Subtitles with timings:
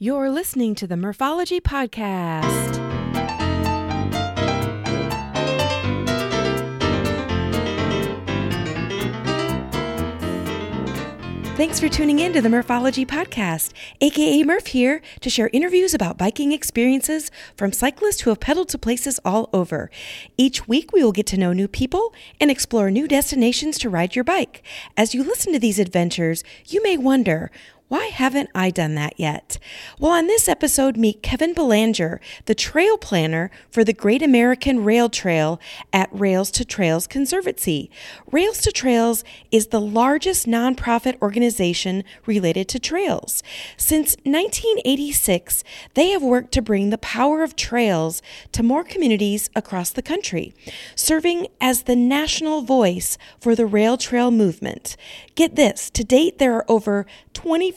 [0.00, 2.76] You're listening to the Murphology Podcast.
[11.56, 16.16] Thanks for tuning in to the Murphology Podcast, aka Murph here to share interviews about
[16.16, 19.90] biking experiences from cyclists who have pedaled to places all over.
[20.36, 24.14] Each week, we will get to know new people and explore new destinations to ride
[24.14, 24.62] your bike.
[24.96, 27.50] As you listen to these adventures, you may wonder,
[27.88, 29.58] why haven't I done that yet?
[29.98, 35.08] Well, on this episode, meet Kevin Belanger, the trail planner for the Great American Rail
[35.08, 35.58] Trail
[35.90, 37.90] at Rails to Trails Conservancy.
[38.30, 43.42] Rails to Trails is the largest nonprofit organization related to trails.
[43.78, 48.20] Since 1986, they have worked to bring the power of trails
[48.52, 50.54] to more communities across the country,
[50.94, 54.94] serving as the national voice for the rail trail movement.
[55.34, 57.06] Get this to date, there are over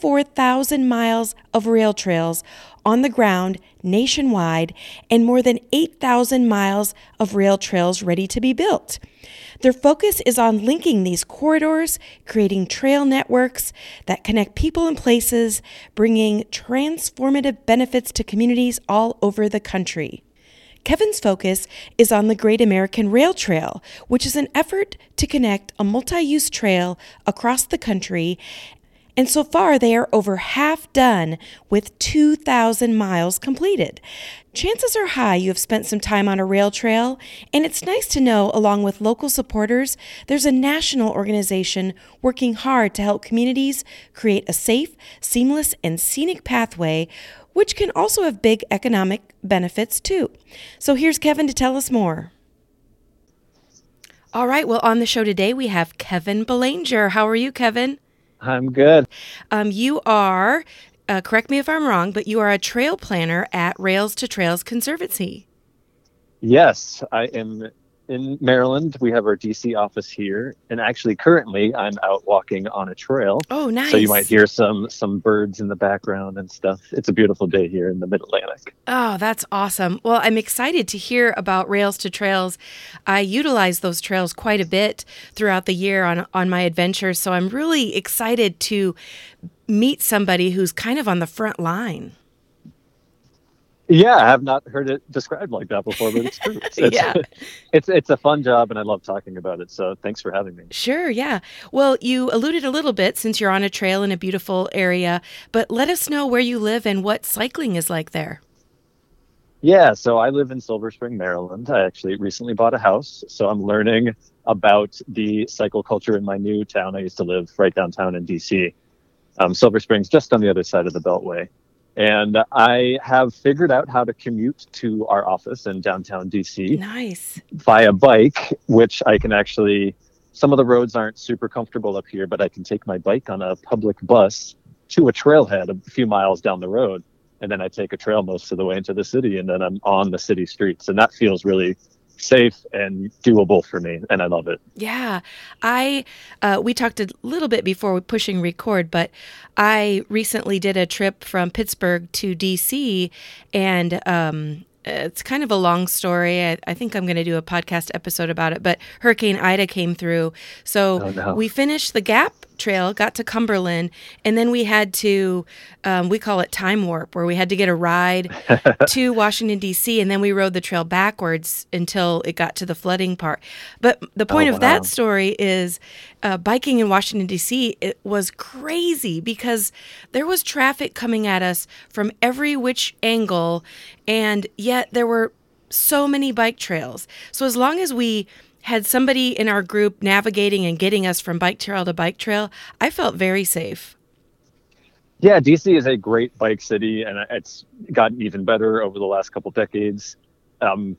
[0.02, 2.44] 24,000 miles of rail trails
[2.84, 4.74] on the ground nationwide
[5.12, 8.98] and more than 8,000 miles of rail trails ready to be built.
[9.62, 13.74] Their focus is on linking these corridors, creating trail networks
[14.07, 15.62] that connect people and places,
[15.94, 20.24] bringing transformative benefits to communities all over the country.
[20.84, 21.68] Kevin's focus
[21.99, 26.22] is on the Great American Rail Trail, which is an effort to connect a multi
[26.22, 28.40] use trail across the country
[29.22, 31.38] and so far they are over half done
[31.70, 34.02] with 2,000 miles completed.
[34.52, 37.20] Chances are high you have spent some time on a rail trail,
[37.54, 42.96] and it's nice to know, along with local supporters, there's a national organization working hard
[42.96, 47.08] to help communities create a safe, seamless, and scenic pathway,
[47.54, 50.32] which can also have big economic benefits too.
[50.80, 52.32] So here's Kevin to tell us more.
[54.34, 57.10] All right, well, on the show today we have Kevin Belanger.
[57.10, 58.00] How are you, Kevin?
[58.42, 59.08] I'm good.
[59.52, 60.66] Um, you are,
[61.08, 64.28] uh, correct me if I'm wrong, but you are a trail planner at Rails to
[64.28, 65.47] Trails Conservancy.
[66.42, 67.69] Yes, I am
[68.12, 68.97] in Maryland.
[69.00, 73.41] We have our DC office here, and actually, currently, I'm out walking on a trail.
[73.49, 73.91] Oh, nice!
[73.91, 76.81] So you might hear some some birds in the background and stuff.
[76.91, 78.75] It's a beautiful day here in the Mid Atlantic.
[78.88, 80.00] Oh, that's awesome!
[80.03, 82.57] Well, I'm excited to hear about Rails to Trails.
[83.07, 87.33] I utilize those trails quite a bit throughout the year on on my adventures, so
[87.33, 88.94] I'm really excited to
[89.67, 92.11] meet somebody who's kind of on the front line.
[93.91, 96.59] Yeah, I have not heard it described like that before, but it's true.
[96.63, 97.13] It's, yeah.
[97.74, 99.69] it's it's a fun job and I love talking about it.
[99.69, 100.63] So thanks for having me.
[100.72, 101.40] Sure, yeah.
[101.74, 105.22] Well, you alluded a little bit since you're on a trail in a beautiful area,
[105.51, 108.41] but let us know where you live and what cycling is like there.
[109.59, 111.69] Yeah, so I live in Silver Spring, Maryland.
[111.69, 114.16] I actually recently bought a house, so I'm learning
[114.46, 116.96] about the cycle culture in my new town.
[116.96, 118.74] I used to live right downtown in DC.
[119.38, 121.50] Um, Silver Spring's just on the other side of the Beltway.
[121.97, 126.79] And I have figured out how to commute to our office in downtown DC.
[126.79, 127.41] Nice.
[127.52, 129.96] Via bike, which I can actually,
[130.31, 133.30] some of the roads aren't super comfortable up here, but I can take my bike
[133.30, 134.56] on a public bus
[134.90, 137.03] to a trailhead a few miles down the road.
[137.41, 139.62] And then I take a trail most of the way into the city and then
[139.62, 140.88] I'm on the city streets.
[140.88, 141.75] And that feels really
[142.21, 145.21] safe and doable for me and i love it yeah
[145.61, 146.05] i
[146.41, 149.09] uh, we talked a little bit before pushing record but
[149.57, 153.09] i recently did a trip from pittsburgh to dc
[153.53, 156.43] and um, it's kind of a long story.
[156.43, 158.63] I, I think I'm going to do a podcast episode about it.
[158.63, 160.33] But Hurricane Ida came through.
[160.63, 161.35] So oh, no.
[161.35, 163.89] we finished the Gap trail, got to Cumberland,
[164.23, 165.45] and then we had to,
[165.83, 168.33] um, we call it time warp, where we had to get a ride
[168.88, 172.75] to Washington, D.C., and then we rode the trail backwards until it got to the
[172.75, 173.41] flooding part.
[173.79, 175.79] But the point oh, of that story is
[176.23, 179.71] uh, biking in Washington, D.C., it was crazy because
[180.11, 183.63] there was traffic coming at us from every which angle,
[184.07, 185.33] and yet there were
[185.69, 187.07] so many bike trails.
[187.31, 188.27] So as long as we
[188.63, 192.51] had somebody in our group navigating and getting us from bike trail to bike trail,
[192.79, 193.95] I felt very safe.
[195.19, 199.30] Yeah, DC is a great bike city, and it's gotten even better over the last
[199.30, 200.15] couple decades.
[200.62, 200.97] Um,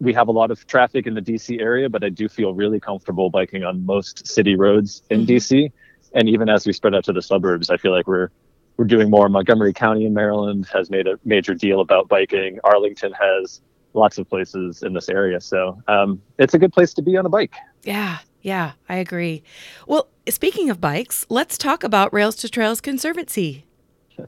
[0.00, 2.80] we have a lot of traffic in the DC area, but I do feel really
[2.80, 5.32] comfortable biking on most city roads in mm-hmm.
[5.32, 5.72] DC.
[6.14, 8.30] And even as we spread out to the suburbs, I feel like we're
[8.76, 9.28] we're doing more.
[9.28, 12.58] Montgomery County in Maryland has made a major deal about biking.
[12.62, 13.62] Arlington has
[13.96, 15.40] lots of places in this area.
[15.40, 17.54] So um, it's a good place to be on a bike.
[17.82, 19.42] Yeah, yeah, I agree.
[19.86, 23.64] Well, speaking of bikes, let's talk about Rails to Trails Conservancy.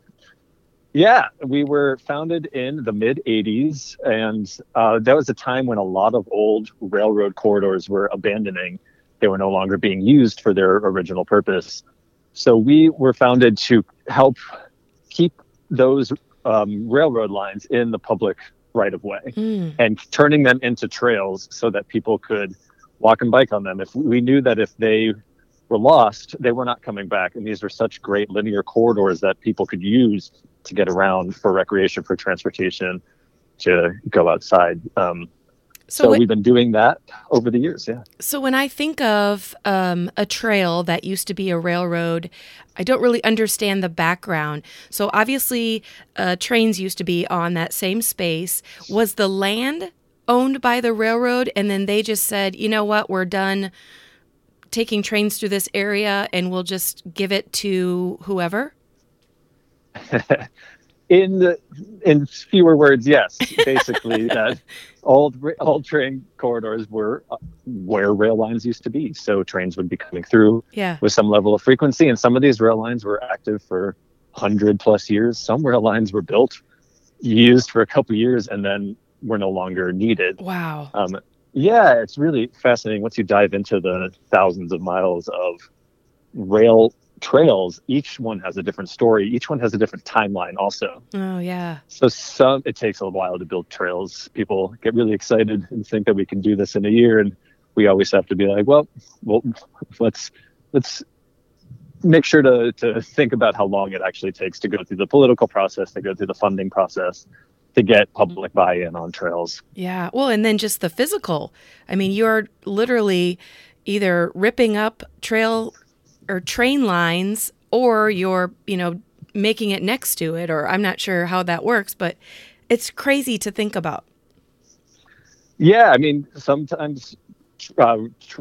[0.95, 5.77] Yeah, we were founded in the mid 80s, and uh, that was a time when
[5.77, 8.79] a lot of old railroad corridors were abandoning.
[9.21, 11.85] They were no longer being used for their original purpose.
[12.33, 14.39] So we were founded to help
[15.11, 15.41] keep
[15.71, 16.11] those
[16.47, 18.39] um, railroad lines in the public
[18.79, 19.75] right of way mm.
[19.79, 22.55] and turning them into trails so that people could
[23.01, 23.81] walk and bike on them.
[23.81, 25.13] If we knew that if they
[25.69, 27.35] were lost, they were not coming back.
[27.37, 30.33] And these are such great linear corridors that people could use
[30.65, 33.03] to get around for recreation, for transportation,
[33.59, 34.81] to go outside.
[34.97, 35.29] Um,
[35.89, 37.01] so, so we've been doing that
[37.31, 38.03] over the years, yeah.
[38.21, 42.29] So when I think of um, a trail that used to be a railroad,
[42.77, 44.63] I don't really understand the background.
[44.91, 45.83] So obviously,
[46.17, 48.63] uh, trains used to be on that same space.
[48.91, 49.93] Was the land
[50.29, 53.71] owned by the railroad, and then they just said, you know what, we're done
[54.71, 58.75] taking trains through this area, and we'll just give it to whoever?
[61.09, 61.59] in the,
[62.05, 63.39] in fewer words, yes.
[63.65, 64.61] Basically, that
[65.03, 67.25] old old train corridors were
[67.67, 70.99] where rail lines used to be, so trains would be coming through yeah.
[71.01, 72.09] with some level of frequency.
[72.09, 73.97] And some of these rail lines were active for
[74.33, 75.39] hundred plus years.
[75.39, 76.61] Some rail lines were built,
[77.21, 80.41] used for a couple years, and then were no longer needed.
[80.41, 80.91] Wow.
[80.95, 81.19] Um,
[81.53, 85.61] yeah, it's really fascinating once you dive into the thousands of miles of
[86.35, 91.03] rail trails each one has a different story each one has a different timeline also.
[91.15, 91.79] Oh yeah.
[91.89, 94.29] So some it takes a little while to build trails.
[94.35, 97.37] People get really excited and think that we can do this in a year and
[97.75, 98.89] we always have to be like well
[99.25, 99.43] well
[100.01, 100.31] let's
[100.73, 101.03] let's
[102.03, 105.07] make sure to to think about how long it actually takes to go through the
[105.07, 107.27] political process to go through the funding process
[107.75, 109.63] to get public buy-in on trails.
[109.75, 110.11] Yeah.
[110.13, 111.53] Well and then just the physical.
[111.89, 113.39] I mean you're literally
[113.85, 115.75] either ripping up trail
[116.29, 119.01] or train lines or you're, you know,
[119.35, 122.17] making it next to it or I'm not sure how that works, but
[122.69, 124.05] it's crazy to think about.
[125.59, 127.17] Yeah, I mean, sometimes
[127.79, 127.99] uh,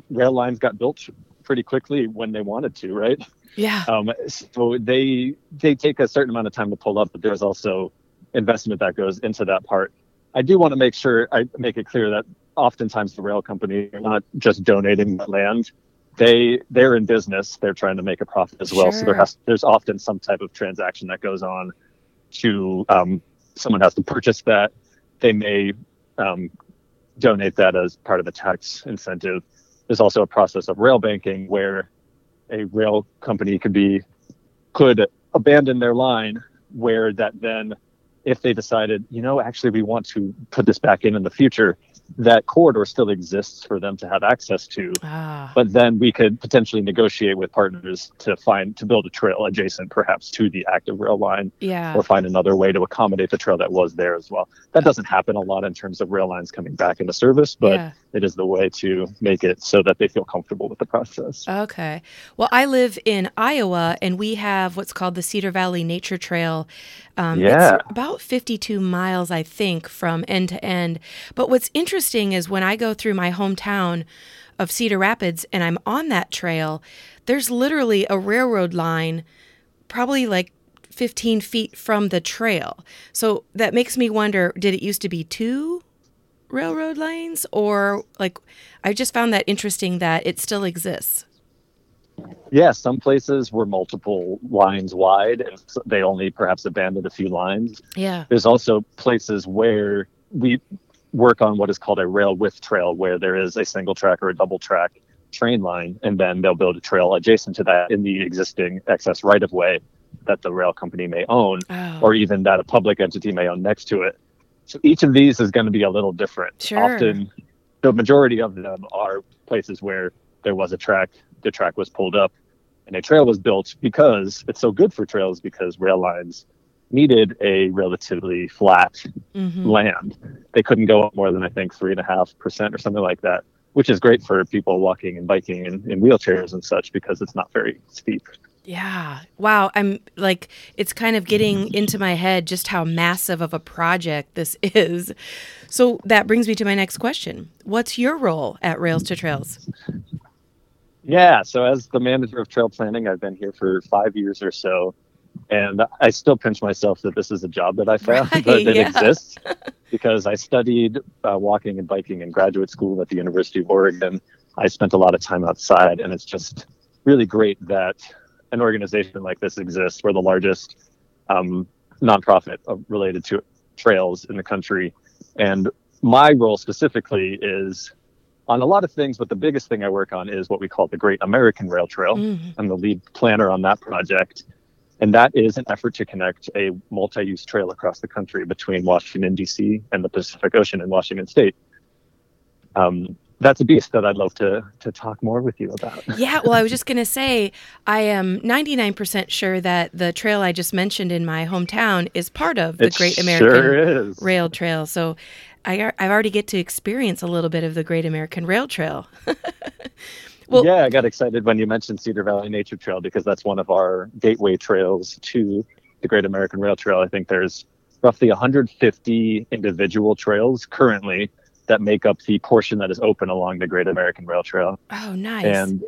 [0.09, 1.09] rail lines got built
[1.43, 3.21] pretty quickly when they wanted to, right?
[3.55, 3.83] Yeah.
[3.87, 7.41] Um, so they they take a certain amount of time to pull up, but there's
[7.41, 7.91] also
[8.33, 9.91] investment that goes into that part.
[10.35, 12.25] I do want to make sure I make it clear that
[12.55, 15.71] oftentimes the rail company are not just donating land;
[16.17, 17.57] they they're in business.
[17.57, 18.91] They're trying to make a profit as well.
[18.91, 18.99] Sure.
[18.99, 21.71] so there has there's often some type of transaction that goes on
[22.31, 23.21] to um,
[23.55, 24.71] someone has to purchase that.
[25.19, 25.73] They may
[26.17, 26.49] um,
[27.19, 29.43] donate that as part of a tax incentive.
[29.87, 31.89] There's also a process of rail banking where
[32.49, 34.01] a rail company could be
[34.73, 36.43] could abandon their line
[36.73, 37.75] where that then
[38.27, 41.29] if they decided you know actually we want to put this back in in the
[41.29, 41.77] future
[42.18, 44.94] that corridor still exists for them to have access to.
[45.03, 45.51] Ah.
[45.53, 49.91] But then we could potentially negotiate with partners to find to build a trail adjacent,
[49.91, 51.95] perhaps to the active rail line, yeah.
[51.95, 54.50] or find another way to accommodate the trail that was there as well.
[54.71, 57.73] That doesn't happen a lot in terms of rail lines coming back into service, but
[57.73, 57.91] yeah.
[58.13, 61.47] it is the way to make it so that they feel comfortable with the process.
[61.47, 62.01] Okay.
[62.38, 66.68] Well, I live in Iowa, and we have what's called the Cedar Valley Nature Trail.
[67.17, 67.75] Um, yeah.
[67.75, 70.99] It's about 52 miles, I think, from end to end.
[71.35, 74.05] But what's interesting is when I go through my hometown
[74.59, 76.81] of Cedar Rapids and I'm on that trail,
[77.25, 79.23] there's literally a railroad line,
[79.87, 80.51] probably like
[80.91, 82.79] 15 feet from the trail.
[83.13, 85.83] So that makes me wonder did it used to be two
[86.49, 87.45] railroad lines?
[87.51, 88.37] Or like,
[88.83, 91.25] I just found that interesting that it still exists.
[92.51, 97.81] Yeah, some places were multiple lines wide and they only perhaps abandoned a few lines.
[97.95, 98.25] Yeah.
[98.29, 100.61] There's also places where we
[101.13, 104.19] work on what is called a rail with trail, where there is a single track
[104.21, 105.01] or a double track
[105.31, 109.23] train line, and then they'll build a trail adjacent to that in the existing excess
[109.23, 109.80] right of way
[110.25, 111.99] that the rail company may own, oh.
[112.01, 114.18] or even that a public entity may own next to it.
[114.65, 116.61] So each of these is going to be a little different.
[116.61, 116.95] Sure.
[116.95, 117.31] Often,
[117.81, 120.11] the majority of them are places where
[120.44, 121.09] there was a track
[121.41, 122.31] the track was pulled up
[122.87, 126.45] and a trail was built because it's so good for trails because rail lines
[126.89, 129.03] needed a relatively flat
[129.35, 129.65] mm-hmm.
[129.65, 130.17] land.
[130.53, 133.03] They couldn't go up more than I think three and a half percent or something
[133.03, 136.94] like that, which is great for people walking and biking and in wheelchairs and such
[136.94, 138.23] because it's not very steep.
[138.63, 139.21] Yeah.
[139.37, 139.71] Wow.
[139.75, 144.35] I'm like, it's kind of getting into my head just how massive of a project
[144.35, 145.13] this is.
[145.69, 147.49] So that brings me to my next question.
[147.63, 149.69] What's your role at Rails to Trails?
[151.07, 154.52] Yeah, so as the manager of trail planning, I've been here for five years or
[154.52, 154.94] so,
[155.49, 158.76] and I still pinch myself that this is a job that I found right, that
[158.76, 158.90] yeah.
[158.90, 159.37] exists
[159.90, 164.19] because I studied uh, walking and biking in graduate school at the University of Oregon.
[164.57, 166.66] I spent a lot of time outside, and it's just
[167.06, 167.95] really great that
[168.52, 170.04] an organization like this exists.
[170.04, 170.90] We're the largest
[171.30, 171.68] um,
[172.02, 172.57] nonprofit
[172.90, 173.42] related to
[173.78, 174.94] trails in the country,
[175.37, 175.69] and
[176.02, 177.94] my role specifically is
[178.47, 180.68] on a lot of things, but the biggest thing I work on is what we
[180.68, 182.16] call the Great American Rail Trail.
[182.16, 182.51] Mm-hmm.
[182.57, 184.44] I'm the lead planner on that project.
[184.99, 188.83] And that is an effort to connect a multi use trail across the country between
[188.83, 189.81] Washington, D.C.
[189.92, 191.56] and the Pacific Ocean in Washington state.
[192.75, 196.04] Um, that's a beast that I'd love to to talk more with you about.
[196.18, 197.51] yeah, well, I was just going to say
[197.85, 202.57] I am 99% sure that the trail I just mentioned in my hometown is part
[202.57, 204.25] of the It Great American sure.
[204.25, 204.87] Rail Trail.
[204.87, 205.16] So
[205.68, 209.07] I I already get to experience a little bit of the Great American Rail Trail.
[210.50, 213.59] Well- yeah, I got excited when you mentioned Cedar Valley Nature Trail because that's one
[213.59, 215.66] of our gateway trails to
[216.00, 217.00] the Great American Rail Trail.
[217.00, 217.66] I think there's
[218.02, 221.30] roughly 150 individual trails currently
[221.66, 224.80] that make up the portion that is open along the Great American Rail Trail.
[224.90, 225.44] Oh, nice.
[225.44, 225.83] And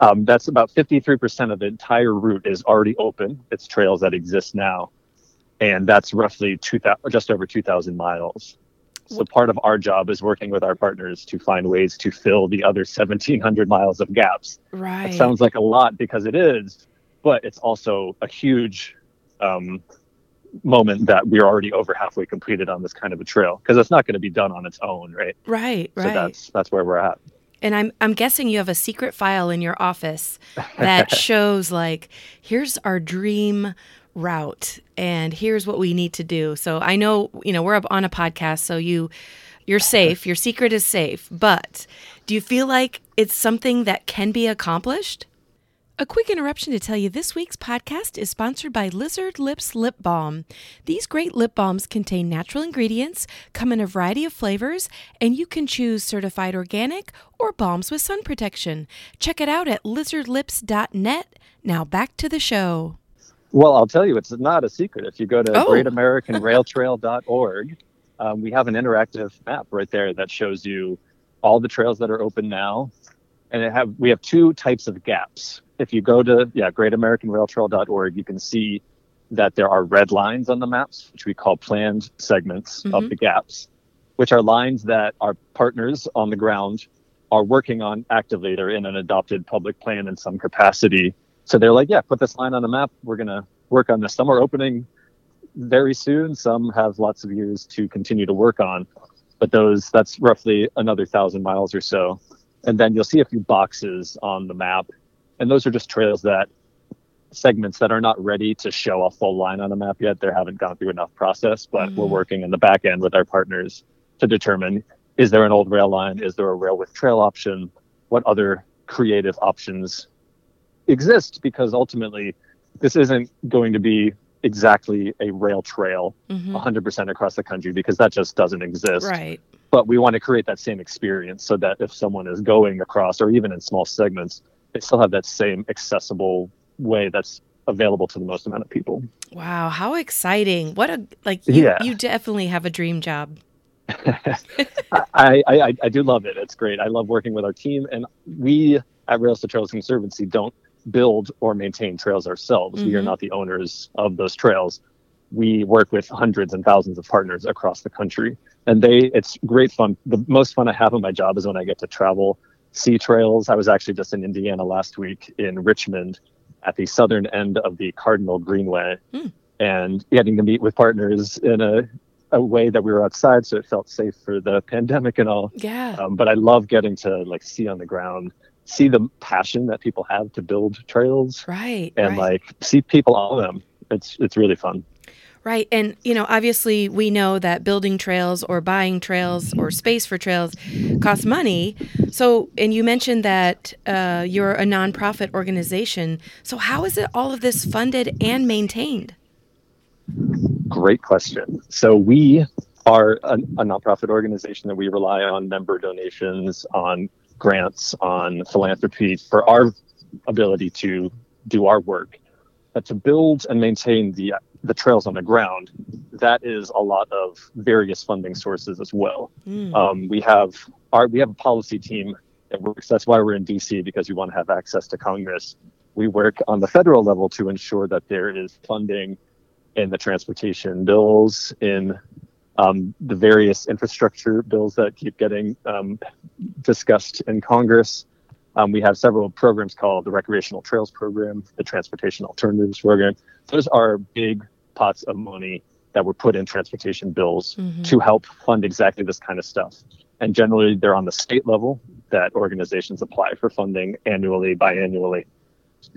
[0.00, 3.38] um, that's about 53% of the entire route is already open.
[3.50, 4.88] It's trails that exist now.
[5.60, 8.56] And that's roughly 2000, just over 2,000 miles.
[9.10, 12.46] So part of our job is working with our partners to find ways to fill
[12.46, 14.60] the other 1,700 miles of gaps.
[14.70, 15.12] right.
[15.12, 16.86] It sounds like a lot because it is,
[17.22, 18.94] but it's also a huge
[19.40, 19.82] um,
[20.62, 23.90] moment that we're already over halfway completed on this kind of a trail because it's
[23.90, 25.36] not going to be done on its own, right?
[25.46, 26.04] right, right.
[26.04, 27.18] So that's that's where we're at.
[27.62, 30.38] And I'm I'm guessing you have a secret file in your office
[30.78, 32.08] that shows like
[32.40, 33.74] here's our dream
[34.14, 36.56] route and here's what we need to do.
[36.56, 39.10] So I know, you know, we're up on a podcast so you
[39.66, 41.86] you're safe, your secret is safe, but
[42.26, 45.26] do you feel like it's something that can be accomplished?
[46.00, 49.96] A quick interruption to tell you this week's podcast is sponsored by Lizard Lips Lip
[50.00, 50.46] Balm.
[50.86, 54.88] These great lip balms contain natural ingredients, come in a variety of flavors,
[55.20, 58.88] and you can choose certified organic or balms with sun protection.
[59.18, 61.38] Check it out at lizardlips.net.
[61.62, 62.96] Now back to the show.
[63.52, 65.06] Well, I'll tell you, it's not a secret.
[65.06, 65.64] If you go to Oh.
[65.66, 67.76] greatamericanrailtrail.org,
[68.18, 70.98] um, we have an interactive map right there that shows you
[71.42, 72.90] all the trails that are open now.
[73.50, 75.62] And it have we have two types of gaps.
[75.78, 78.82] If you go to yeah, greatamericanrailtrail.org, you can see
[79.32, 82.94] that there are red lines on the maps, which we call planned segments Mhm.
[82.94, 83.68] of the gaps,
[84.16, 86.86] which are lines that our partners on the ground
[87.32, 88.54] are working on actively.
[88.54, 91.14] They're in an adopted public plan in some capacity.
[91.44, 92.90] So they're like, yeah, put this line on the map.
[93.02, 94.14] We're going to work on this.
[94.14, 94.86] Some are opening
[95.56, 96.34] very soon.
[96.34, 98.86] Some have lots of years to continue to work on.
[99.38, 102.20] But those, that's roughly another thousand miles or so.
[102.64, 104.86] And then you'll see a few boxes on the map.
[105.38, 106.48] And those are just trails that
[107.32, 110.20] segments that are not ready to show a full line on a map yet.
[110.20, 112.10] They haven't gone through enough process, but we're Mm.
[112.10, 113.84] working in the back end with our partners
[114.18, 114.84] to determine
[115.16, 116.22] is there an old rail line?
[116.22, 117.70] Is there a rail with trail option?
[118.08, 120.08] What other creative options
[120.92, 121.40] exist?
[121.42, 122.34] Because ultimately,
[122.80, 126.52] this isn't going to be exactly a rail trail Mhm.
[126.54, 129.38] 100% across the country because that just doesn't exist Right.
[129.70, 133.20] but we want to create that same experience so that if someone is going across
[133.20, 134.40] or even in small segments
[134.72, 139.02] they still have that same accessible way that's available to the most amount of people
[139.32, 140.74] Wow, how exciting.
[140.74, 141.76] What a like you, Yeah.
[141.82, 143.38] you definitely have a dream job.
[145.14, 148.06] I, I I do love it it's great i love working with our team and
[148.38, 150.54] we at rails to trails conservancy don't
[150.90, 152.84] build or maintain trails ourselves.
[152.84, 153.04] We are Mhm.
[153.04, 154.80] not the owners of those trails.
[155.32, 158.36] We work with hundreds and thousands of partners across the country.
[158.66, 159.96] And they it's great fun.
[160.06, 162.38] The most fun i have in my job is when i get to travel
[162.72, 163.48] see trails.
[163.48, 166.20] I was actually just in indiana last week in richmond
[166.62, 168.96] at the southern end of the cardinal greenway.
[169.14, 169.26] Hmm.
[169.60, 171.88] and getting to meet with partners in a,
[172.32, 175.50] a way that we were outside so it felt safe for the pandemic and all.
[175.56, 175.96] Yeah.
[176.00, 178.32] um, but i love getting to like see on the ground
[178.64, 181.92] see the passion that people have to build trails right.
[181.96, 182.18] and right.
[182.18, 184.84] like see people on them it's it's really fun
[185.42, 185.68] Right.
[185.72, 190.18] And, you know, obviously we know that building trails or buying trails or space for
[190.18, 190.54] trails
[191.00, 191.76] costs money.
[192.10, 196.20] So, and you mentioned that uh, you're a nonprofit organization.
[196.42, 199.14] So, how is it all of this funded and maintained?
[200.68, 201.62] Great question.
[201.70, 202.44] So we
[202.84, 207.08] are a, a nonprofit organization that we rely on member donations, on
[207.40, 209.72] grants, on philanthropy for our
[210.28, 211.10] ability to
[211.48, 212.18] do our work.
[212.72, 215.70] But to build and maintain the the trails on the ground,
[216.12, 219.32] that is a lot of various funding sources as well.
[219.48, 219.74] Mm.
[219.74, 220.54] Um, we have
[220.92, 222.16] our we have a policy team
[222.50, 222.86] that works.
[222.86, 225.56] That's why we're in DC because we want to have access to Congress.
[225.96, 229.18] We work on the federal level to ensure that there is funding
[229.76, 231.98] in the transportation bills, in
[232.60, 235.98] um, the various infrastructure bills that keep getting um,
[236.60, 238.04] discussed in Congress.
[238.56, 243.14] Um, we have several programs called the Recreational Trails Program, the Transportation Alternatives Program.
[243.46, 245.62] Those are big pots of money
[245.94, 247.84] that were put in transportation bills Mhm.
[247.84, 249.76] to help fund exactly this kind of stuff.
[250.20, 255.24] And generally, they're on the state level that organizations apply for funding annually, biannually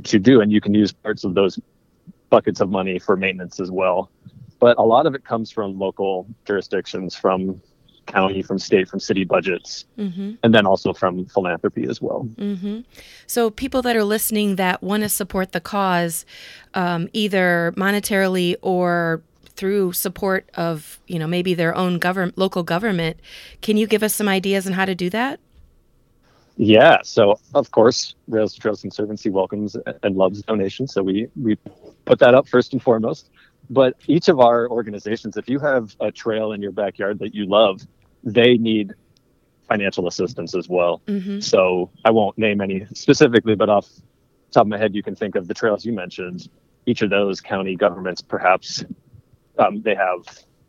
[0.04, 0.40] to do.
[0.40, 1.60] And you can use parts of those
[2.30, 4.10] buckets of money for maintenance as well.
[4.64, 7.62] But a lot of it comes from local jurisdictions, from
[8.06, 10.36] county, from state, from city budgets, mm-hmm.
[10.42, 12.30] and then also from philanthropy as well.
[12.36, 12.80] Mm-hmm.
[13.28, 16.26] So, people that are listening that want to support the cause,
[16.76, 19.22] um, either monetarily or
[19.58, 23.20] through support of, you know, maybe their own government, local government,
[23.62, 25.42] can you give us some ideas on how to do that?
[26.56, 30.94] Yeah, so of course, Rails to Trails Conservancy welcomes and loves donations.
[30.94, 31.58] So we we
[32.06, 33.30] put that up first and foremost.
[33.74, 37.46] But each of our organizations, if you have a trail in your backyard that you
[37.48, 37.82] love,
[38.24, 38.94] they need
[39.68, 41.02] financial assistance as well.
[41.08, 41.40] Mm-hmm.
[41.40, 43.88] So I won't name any specifically, but off
[44.52, 46.48] top of my head, you can think of the trails you mentioned.
[46.86, 48.86] Each of those county governments, perhaps,
[49.58, 50.20] um, they have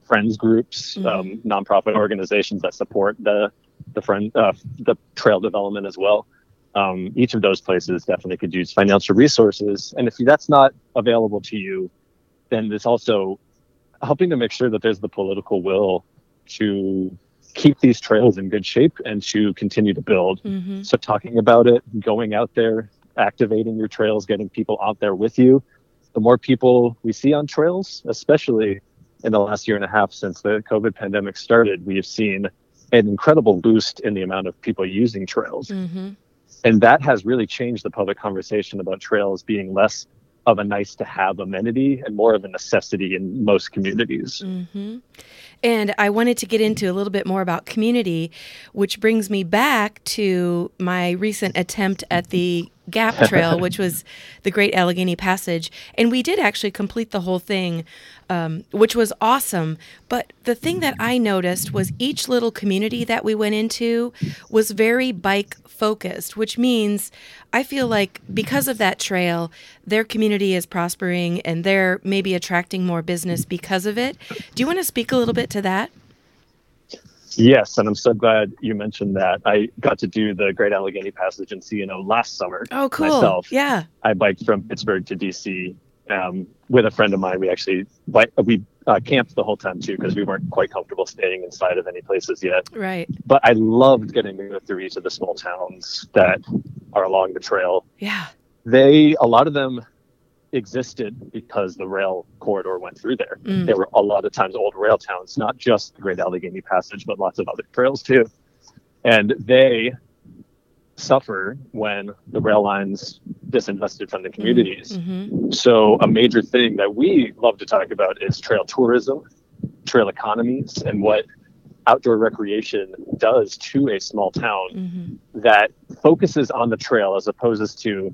[0.06, 1.06] friends groups, mm-hmm.
[1.06, 3.52] um, nonprofit organizations that support the
[3.92, 6.26] the friend uh, the trail development as well.
[6.74, 11.40] Um, each of those places definitely could use financial resources, and if that's not available
[11.42, 11.90] to you,
[12.54, 13.38] then it's also
[14.02, 16.04] helping to make sure that there's the political will
[16.46, 17.16] to
[17.54, 20.42] keep these trails in good shape and to continue to build.
[20.42, 20.82] Mm-hmm.
[20.82, 25.38] So talking about it, going out there, activating your trails, getting people out there with
[25.38, 25.62] you.
[26.14, 28.80] The more people we see on trails, especially
[29.22, 32.48] in the last year and a half since the COVID pandemic started, we have seen
[32.92, 35.68] an incredible boost in the amount of people using trails.
[35.68, 36.10] Mm-hmm.
[36.64, 40.06] And that has really changed the public conversation about trails being less
[40.46, 44.42] of a nice to have amenity and more of a necessity in most communities.
[44.44, 44.98] Mm-hmm.
[45.62, 48.30] And I wanted to get into a little bit more about community,
[48.72, 54.04] which brings me back to my recent attempt at the Gap Trail, which was
[54.42, 55.70] the Great Allegheny Passage.
[55.94, 57.84] And we did actually complete the whole thing,
[58.28, 59.78] um, which was awesome.
[60.08, 64.12] But the thing that I noticed was each little community that we went into
[64.50, 67.10] was very bike focused, which means
[67.52, 69.50] I feel like because of that trail,
[69.86, 74.16] their community is prospering and they're maybe attracting more business because of it.
[74.54, 75.90] Do you want to speak a little bit to that?
[77.38, 79.40] Yes, and I'm so glad you mentioned that.
[79.44, 82.66] I got to do the Great Allegheny Passage in C&O last summer.
[82.70, 83.08] Oh, cool.
[83.08, 83.50] Myself.
[83.50, 83.84] Yeah.
[84.02, 85.74] I biked from Pittsburgh to DC
[86.10, 87.40] um, with a friend of mine.
[87.40, 87.86] We actually
[88.44, 91.86] we uh, camped the whole time too because we weren't quite comfortable staying inside of
[91.86, 92.68] any places yet.
[92.72, 93.08] Right.
[93.26, 96.40] But I loved getting to go through each of the small towns that
[96.92, 97.84] are along the trail.
[97.98, 98.26] Yeah.
[98.66, 99.84] They a lot of them
[100.54, 103.38] existed because the rail corridor went through there.
[103.42, 103.66] Mm.
[103.66, 107.04] There were a lot of times old rail towns, not just the Great Allegheny Passage,
[107.06, 108.24] but lots of other trails too.
[109.04, 109.92] And they
[110.96, 114.96] suffer when the rail lines disinvested from the communities.
[114.96, 115.50] Mm-hmm.
[115.50, 119.24] So, a major thing that we love to talk about is trail tourism,
[119.86, 121.26] trail economies, and what
[121.86, 125.40] outdoor recreation does to a small town mm-hmm.
[125.40, 128.12] that focuses on the trail as opposed to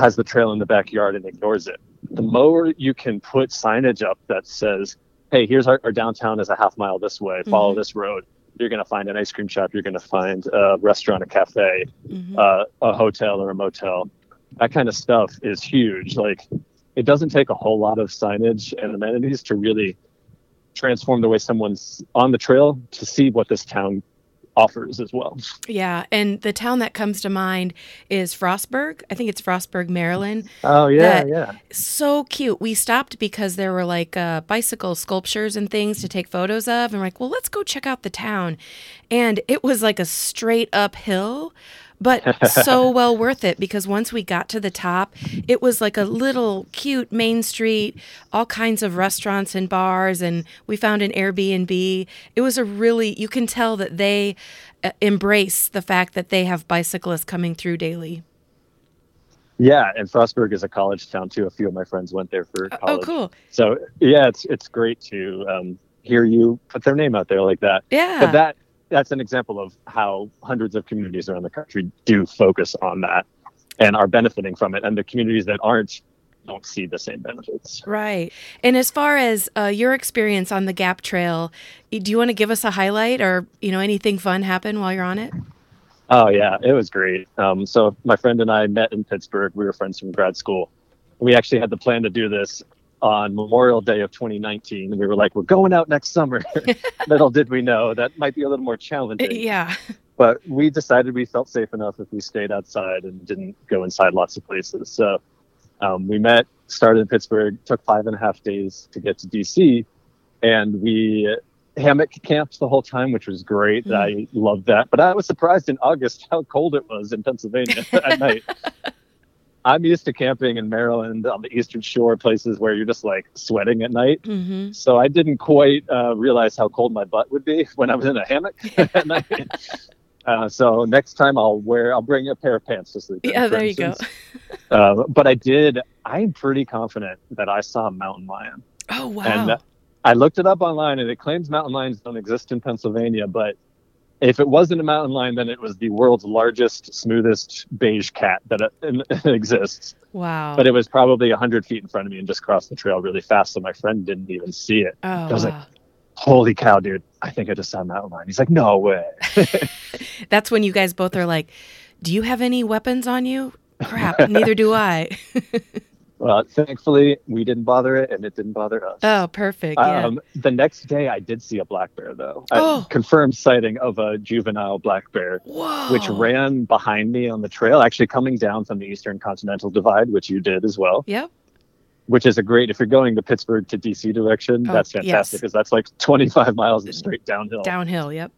[0.00, 1.80] has the trail in the backyard and ignores it.
[2.10, 4.96] The more you can put signage up that says,
[5.30, 7.80] hey, here's our, our downtown is a half mile this way, follow mm-hmm.
[7.80, 8.24] this road.
[8.58, 9.72] You're going to find an ice cream shop.
[9.72, 12.38] You're going to find a restaurant, a cafe, mm-hmm.
[12.38, 14.10] uh, a hotel, or a motel.
[14.58, 16.16] That kind of stuff is huge.
[16.16, 16.46] Like,
[16.96, 19.96] it doesn't take a whole lot of signage and amenities to really
[20.74, 24.02] transform the way someone's on the trail to see what this town
[24.60, 25.38] offers as well.
[25.66, 27.74] Yeah, and the town that comes to mind
[28.08, 29.02] is Frostburg.
[29.10, 30.48] I think it's Frostburg, Maryland.
[30.62, 31.52] Oh yeah, yeah.
[31.72, 32.60] So cute.
[32.60, 36.92] We stopped because there were like uh, bicycle sculptures and things to take photos of,
[36.92, 38.56] and we're like, well, let's go check out the town.
[39.10, 41.52] And it was like a straight uphill
[42.00, 45.14] but so well worth it because once we got to the top,
[45.46, 47.96] it was like a little cute main street,
[48.32, 52.06] all kinds of restaurants and bars, and we found an Airbnb.
[52.34, 54.36] It was a really, you can tell that they
[54.82, 58.22] uh, embrace the fact that they have bicyclists coming through daily.
[59.58, 61.46] Yeah, and Frostburg is a college town too.
[61.46, 63.00] A few of my friends went there for oh, college.
[63.02, 63.32] Oh, cool!
[63.50, 67.60] So yeah, it's it's great to um, hear you put their name out there like
[67.60, 67.84] that.
[67.90, 68.56] Yeah, but that
[68.90, 73.24] that's an example of how hundreds of communities around the country do focus on that
[73.78, 74.84] and are benefiting from it.
[74.84, 76.02] And the communities that aren't
[76.46, 77.82] don't see the same benefits.
[77.86, 78.32] Right.
[78.62, 81.52] And as far as uh, your experience on the Gap Trail,
[81.90, 84.92] do you want to give us a highlight or you know anything fun happen while
[84.92, 85.32] you're on it?
[86.08, 87.28] Oh yeah, it was great.
[87.38, 89.52] Um, so my friend and I met in Pittsburgh.
[89.54, 90.70] We were friends from grad school.
[91.18, 92.62] We actually had the plan to do this
[93.02, 94.92] on Memorial Day of 2019.
[94.92, 96.42] And we were like, we're going out next summer.
[97.08, 99.30] Little did we know that might be a little more challenging.
[99.32, 99.74] Yeah.
[100.16, 104.12] But we decided we felt safe enough if we stayed outside and didn't go inside
[104.12, 104.90] lots of places.
[104.90, 105.20] So
[105.80, 109.28] um, we met, started in Pittsburgh, took five and a half days to get to
[109.28, 109.86] DC.
[110.42, 111.34] And we
[111.76, 113.86] hammock camped the whole time, which was great.
[113.86, 113.94] Mm.
[113.94, 114.90] I loved that.
[114.90, 118.44] But I was surprised in August how cold it was in Pennsylvania at night.
[119.64, 123.26] I'm used to camping in Maryland on the Eastern Shore, places where you're just like
[123.34, 124.22] sweating at night.
[124.22, 124.72] Mm-hmm.
[124.72, 128.06] So I didn't quite uh, realize how cold my butt would be when I was
[128.06, 129.26] in a hammock at night.
[130.26, 133.24] Uh, so next time I'll wear, I'll bring a pair of pants to sleep.
[133.24, 133.94] in, Yeah, there you go.
[134.70, 135.78] Uh, but I did.
[136.04, 139.24] I'm pretty confident that I saw a mountain lion, Oh wow.
[139.24, 139.58] and
[140.04, 143.26] I looked it up online, and it claims mountain lions don't exist in Pennsylvania.
[143.26, 143.56] But
[144.20, 148.42] if it wasn't a mountain lion, then it was the world's largest, smoothest beige cat
[148.48, 148.70] that uh,
[149.30, 149.94] exists.
[150.12, 150.54] wow.
[150.56, 153.00] But it was probably 100 feet in front of me and just crossed the trail
[153.00, 154.96] really fast, so my friend didn't even see it.
[155.02, 155.54] oh, I was like.
[156.14, 157.02] Holy cow, dude!
[157.22, 158.26] I think I just saw a mountain lion.
[158.26, 159.06] He's like, No way.
[160.28, 161.50] That's when you guys both are like,
[162.02, 165.08] "Do you have any weapons on you?" Crap, neither do I.
[166.20, 168.98] Well, thankfully, we didn't bother it, and it didn't bother us.
[169.02, 169.78] oh, perfect.
[169.78, 170.04] Yeah.
[170.04, 172.44] Um, the next day, I did see a black bear, though.
[172.50, 172.82] Oh.
[172.82, 175.90] A confirmed sighting of a juvenile black bear, Whoa.
[175.90, 180.12] which ran behind me on the trail, actually coming down from the Eastern Continental Divide,
[180.12, 181.04] which you did as well.
[181.06, 181.30] Yep.
[182.04, 184.68] Which is a great if you're going to Pittsburgh to DC direction.
[184.68, 187.62] Oh, that's fantastic because that's like 25 miles of straight downhill.
[187.62, 188.12] Downhill.
[188.12, 188.30] Yep.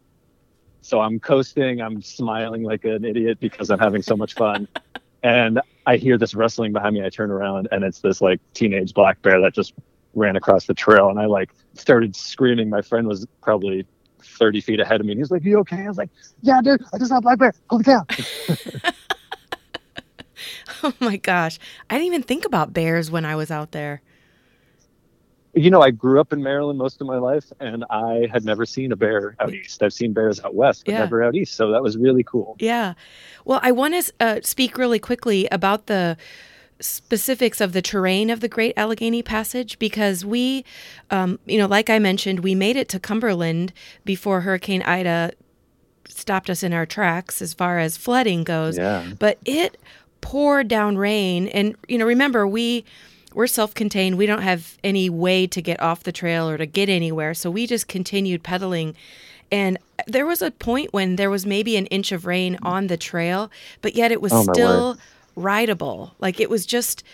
[0.83, 4.69] So I'm coasting, I'm smiling like an idiot because I'm having so much fun.
[5.23, 7.05] and I hear this rustling behind me.
[7.05, 9.75] I turn around and it's this like teenage black bear that just
[10.15, 11.09] ran across the trail.
[11.09, 12.69] And I like started screaming.
[12.69, 13.87] My friend was probably
[14.23, 15.13] 30 feet ahead of me.
[15.13, 15.85] And he was like, You okay?
[15.85, 16.11] I was like,
[16.43, 17.55] Yeah, dude, I just saw a black bear.
[17.71, 18.05] Holy cow.
[20.85, 24.03] Oh my gosh, I didn't even think about bears when I was out there.
[25.55, 28.65] You know, I grew up in Maryland most of my life and I had never
[28.65, 29.83] seen a bear out east.
[29.83, 31.01] I've seen bears out west, but Yeah.
[31.01, 31.55] never out east.
[31.55, 32.57] So that was really cool.
[32.59, 32.95] Yeah.
[33.45, 36.17] Well, I want to uh, speak really quickly about the
[36.81, 40.65] specifics of the terrain of the Great Allegheny Passage because we,
[41.11, 43.75] um, you know, like I mentioned, we made it to Cumberland
[44.07, 45.33] before Hurricane Ida
[46.09, 48.79] stopped us in our tracks as far as flooding goes.
[48.79, 49.07] Yeah.
[49.19, 49.77] But it
[50.23, 52.85] poured down rain, and you know, remember we.
[53.35, 54.17] We're self-contained.
[54.19, 57.35] We don't have any way to get off the trail or to get anywhere.
[57.35, 58.95] So we just continued pedaling
[59.51, 62.97] and there was a point when there was maybe an inch of rain on the
[62.97, 63.51] trail,
[63.83, 64.99] but yet it was Oh, still
[65.37, 66.15] rideable.
[66.19, 67.05] Like it was just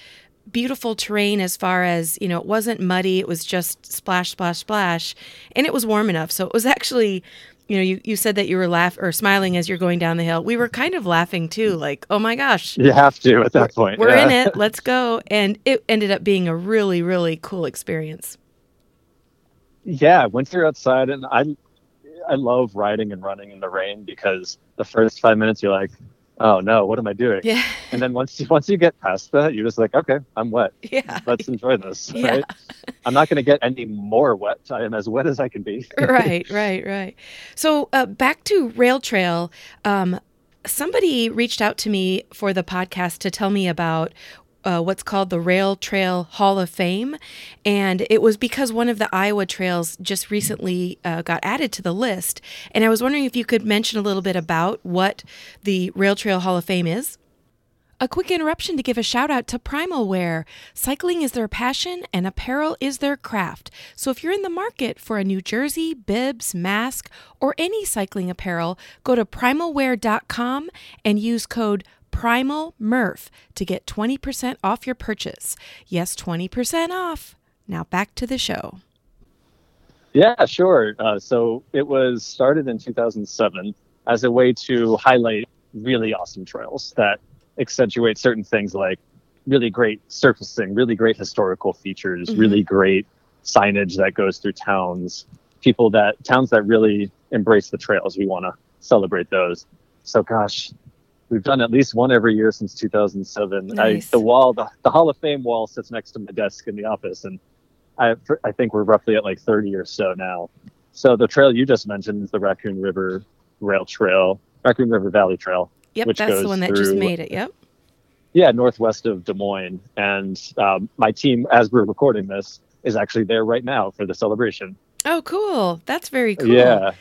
[0.51, 4.59] beautiful terrain as far as, you know, it wasn't muddy, it was just splash, splash,
[4.59, 5.15] splash.
[5.57, 6.31] And it was warm enough.
[6.31, 7.25] So it was actually,
[7.69, 10.17] you know, you, you said that you were laughing or smiling as you're going down
[10.17, 10.43] the hill.
[10.43, 13.75] We were kind of laughing too, like, oh my gosh, You have to at that
[13.75, 13.99] point.
[13.99, 14.25] we're yeah.
[14.25, 15.21] in it, let's go.
[15.27, 18.39] And it ended up being a really, really cool experience.
[19.85, 21.45] Yeah, once you're outside, and I,
[22.29, 25.91] I love riding and running in the rain because the first five minutes you're like,
[26.41, 27.41] oh no, what am I doing?
[27.45, 27.63] Yeah.
[27.93, 30.73] And then once you, once you get past that, you're just like, okay, I'm wet.
[30.91, 31.21] Yeah.
[31.27, 32.13] Let's enjoy this.
[32.19, 32.37] Yeah.
[32.37, 32.45] Right?
[33.05, 34.59] I'm not going to get any more wet.
[34.71, 35.87] I am as wet as I can be.
[35.99, 37.15] right, right, right.
[37.55, 39.53] So uh, back to Rail Trail.
[39.85, 40.19] Um,
[40.67, 44.13] somebody reached out to me for the podcast to tell me about
[44.65, 47.17] uh, what's called the Rail Trail Hall of Fame.
[47.65, 51.83] And it was because one of the Iowa trails just recently uh, got added to
[51.83, 52.41] the list.
[52.73, 55.25] And I was wondering if you could mention a little bit about what
[55.63, 57.19] the Rail Trail Hall of Fame is.
[58.01, 60.45] A quick interruption to give a shout out to Primal Wear.
[60.73, 63.73] Cycling is their passion and apparel is their craft.
[63.97, 68.31] So if you're in the market for a new jersey, bibs, mask, or any cycling
[68.31, 70.71] apparel, go to primalwear.com
[71.05, 71.83] and use code
[72.19, 75.55] PRIMALMURPH to get 20% off your purchase.
[75.87, 77.37] Yes, 20% off.
[77.69, 78.81] Now back to the show.
[80.13, 80.97] Yeah, sure.
[80.99, 83.73] Uh, so it was started in 2007
[84.09, 87.21] as a way to highlight really awesome trails that
[87.61, 88.99] accentuate certain things like
[89.47, 92.39] really great surfacing, really great historical features, Mhm.
[92.39, 93.07] really great
[93.45, 95.27] signage that goes through towns,
[95.61, 98.19] people that towns that really embrace the trails.
[98.19, 99.67] We want to celebrate those.
[100.03, 100.73] So, gosh,
[101.29, 103.67] we've done at least one every year since 2007.
[103.69, 104.09] Nice.
[104.09, 106.77] I, the wall, the, the Hall of Fame wall sits next to my desk in
[106.77, 107.39] the office, and
[107.99, 108.15] I,
[108.45, 110.51] I think we're roughly at like 30 or so now.
[110.93, 113.25] So the trail you just mentioned is the Raccoon River
[113.61, 115.71] Rail Trail, Raccoon River Valley Trail.
[115.95, 117.31] Yep, that's the one that just made it.
[117.31, 117.53] Yep.
[118.33, 119.81] Yeah, northwest of Des Moines.
[119.97, 124.15] And um, my team, as we're recording this, is actually there right now for the
[124.15, 124.77] celebration.
[125.05, 125.81] Oh, cool.
[125.87, 126.49] That's very cool.
[126.49, 126.93] Yeah.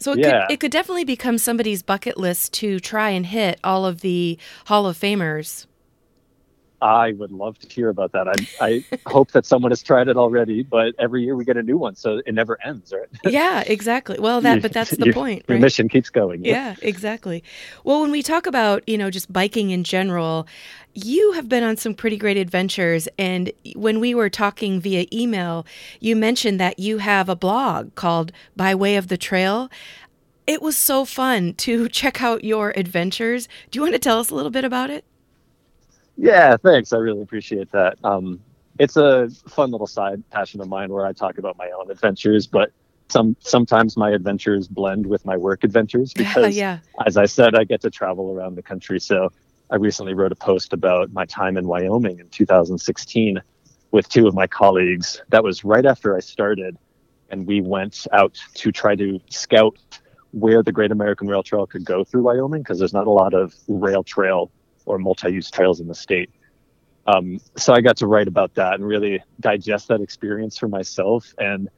[0.00, 0.46] So it Yeah.
[0.46, 4.38] could it could definitely become somebody's bucket list to try and hit all of the
[4.66, 5.66] Hall of Famers.
[6.82, 8.26] I would love to hear about that.
[8.26, 11.62] I, I hope that someone has tried it already, but every year we get a
[11.62, 13.06] new one, so it never ends, right?
[13.32, 14.18] yeah, exactly.
[14.18, 16.42] Well, that but that's the Your- point, Your mission keeps going.
[16.42, 17.44] Yeah, exactly.
[17.84, 20.46] Well, when we talk about, you know, just biking in general,
[20.94, 23.08] you have been on some pretty great adventures.
[23.18, 25.66] And when we were talking via email,
[26.00, 29.70] you mentioned that you have a blog called By Way of the Trail.
[30.46, 33.48] It was so fun to check out your adventures.
[33.70, 35.04] Do you want to tell us a little bit about it?
[36.16, 36.92] Yeah, thanks.
[36.92, 37.96] I really appreciate that.
[38.04, 38.40] Um,
[38.78, 42.46] it's a fun little side passion of mine where I talk about my own adventures,
[42.46, 42.72] but
[43.08, 46.78] some sometimes my adventures blend with my work adventures because, yeah.
[47.06, 49.00] as I said, I get to travel around the country.
[49.00, 49.32] So
[49.70, 53.40] I recently wrote a post about my time in Wyoming in 2016
[53.92, 55.22] with two of my colleagues.
[55.28, 56.76] That was right after I started,
[57.30, 59.78] and we went out to try to scout
[60.32, 63.32] where the Great American Rail Trail could go through Wyoming because there's not a lot
[63.32, 64.50] of rail trail
[64.86, 66.30] or multi-use trails in the state.
[67.06, 71.32] Um, so I got to write about that and really digest that experience for myself.
[71.38, 71.68] And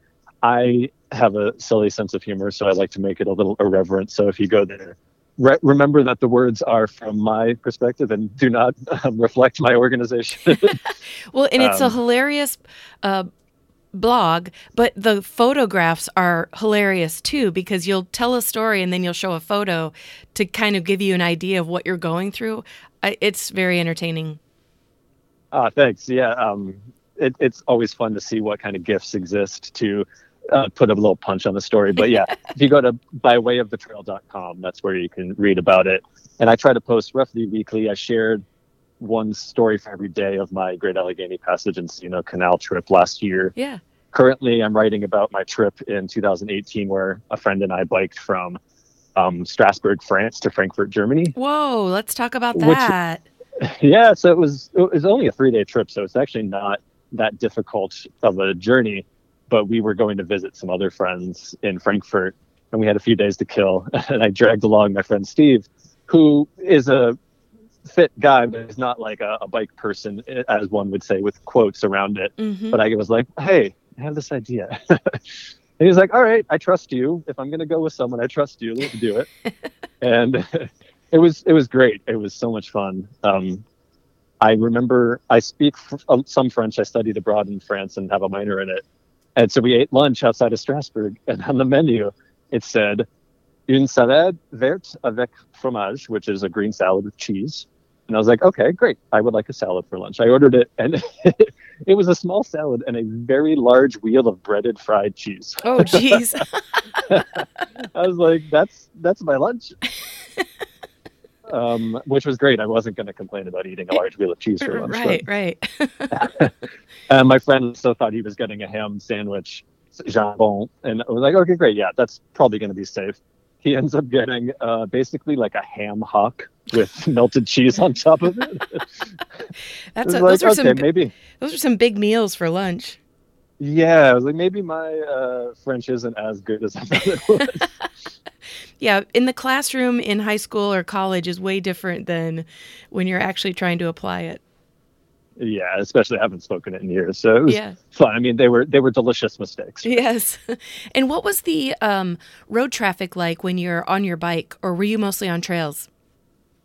[0.41, 3.55] I have a silly sense of humor, so I like to make it a little
[3.59, 4.11] irreverent.
[4.11, 4.97] So if you go there,
[5.37, 9.75] re- remember that the words are from my perspective and do not um, reflect my
[9.75, 10.57] organization.
[11.33, 12.57] well, and it's Um, a hilarious
[13.03, 13.25] uh,
[13.93, 19.13] blog, but the photographs are hilarious too because you'll tell a story and then you'll
[19.13, 19.91] show a photo
[20.35, 22.63] to kind of give you an idea of what you're going through.
[23.03, 24.39] It's very entertaining.
[25.51, 26.09] Ah, thanks.
[26.09, 26.75] Yeah, um,
[27.15, 30.05] it, it's always fun to see what kind of gifts exist to
[30.51, 31.91] uh, put a little punch on the story.
[31.91, 36.03] But yeah, if you go to bywayofthetrail.com, that's where you can read about it.
[36.39, 37.89] And I try to post roughly weekly.
[37.89, 38.43] I shared
[38.99, 43.21] one story for every day of my Great Allegheny Passage and C&O Canal trip last
[43.21, 43.53] year.
[43.55, 43.79] Yeah.
[44.11, 48.59] Currently, I'm writing about my trip in 2018, where a friend and I biked from
[49.15, 51.33] um, Strasbourg, France, to Frankfurt, Germany.
[51.35, 53.21] Whoa, let's talk about Which- that.
[53.81, 56.79] yeah so it was it was only a three day trip so it's actually not
[57.11, 59.05] that difficult of a journey
[59.49, 62.35] but we were going to visit some other friends in frankfurt
[62.71, 65.67] and we had a few days to kill and i dragged along my friend steve
[66.07, 67.17] who is a
[67.87, 71.43] fit guy but he's not like a, a bike person as one would say with
[71.45, 72.31] quotes around it.
[72.37, 74.79] Hmm but i was like hey i have this idea.
[75.79, 77.23] And he's like all right i trust you.
[77.27, 78.73] If i'm going to go with someone i trust you.
[78.75, 79.27] Let's do it.
[80.01, 80.45] And
[81.11, 82.01] it was it was great.
[82.07, 83.07] It was so much fun.
[83.23, 83.65] Um,
[84.41, 86.79] i remember i speak f- um, some french.
[86.79, 88.85] I studied abroad in france and have a minor in it
[89.35, 92.11] and so we ate lunch outside of strasbourg and on the menu
[92.51, 93.07] it said
[93.67, 97.67] une salade verte avec fromage which is a green salad with cheese.
[98.07, 98.97] And i was like okay great.
[99.11, 100.19] I would like a salad for lunch.
[100.19, 101.01] I ordered it and
[101.87, 105.55] it was a small salad and a very large wheel of breaded fried cheese.
[105.63, 106.33] Oh, jeez.
[107.95, 109.71] I was like, "That's that's my lunch,"
[111.53, 112.59] um, which was great.
[112.59, 114.93] I wasn't going to complain about eating a large wheel of cheese for lunch.
[114.93, 115.69] right, right.
[117.09, 119.63] And my friend also thought he was getting a ham sandwich,
[120.07, 121.75] jambon, and I was like, "Okay, great.
[121.75, 123.19] Yeah, that's probably going to be safe."
[123.59, 128.21] He ends up getting uh, basically like a ham hock with melted cheese on top
[128.21, 128.63] of it.
[129.93, 131.13] That's a, was those are like, some okay, maybe.
[131.39, 132.99] those are some big meals for lunch.
[133.59, 137.29] Yeah, I was like maybe my uh, French isn't as good as I thought it
[137.29, 138.19] was.
[138.83, 142.43] Yeah, in the classroom in high school or college is way different than
[142.89, 144.41] when you're actually trying to apply it.
[145.37, 147.75] yeah, especially I haven't spoken it in years, so it was Yeah.
[147.91, 148.15] fun.
[148.15, 149.83] I mean, they were they were delicious mistakes.
[149.85, 150.37] Yes.
[150.95, 152.17] And what was the um,
[152.49, 155.89] road traffic like when you're on your bike, or were you mostly on trails?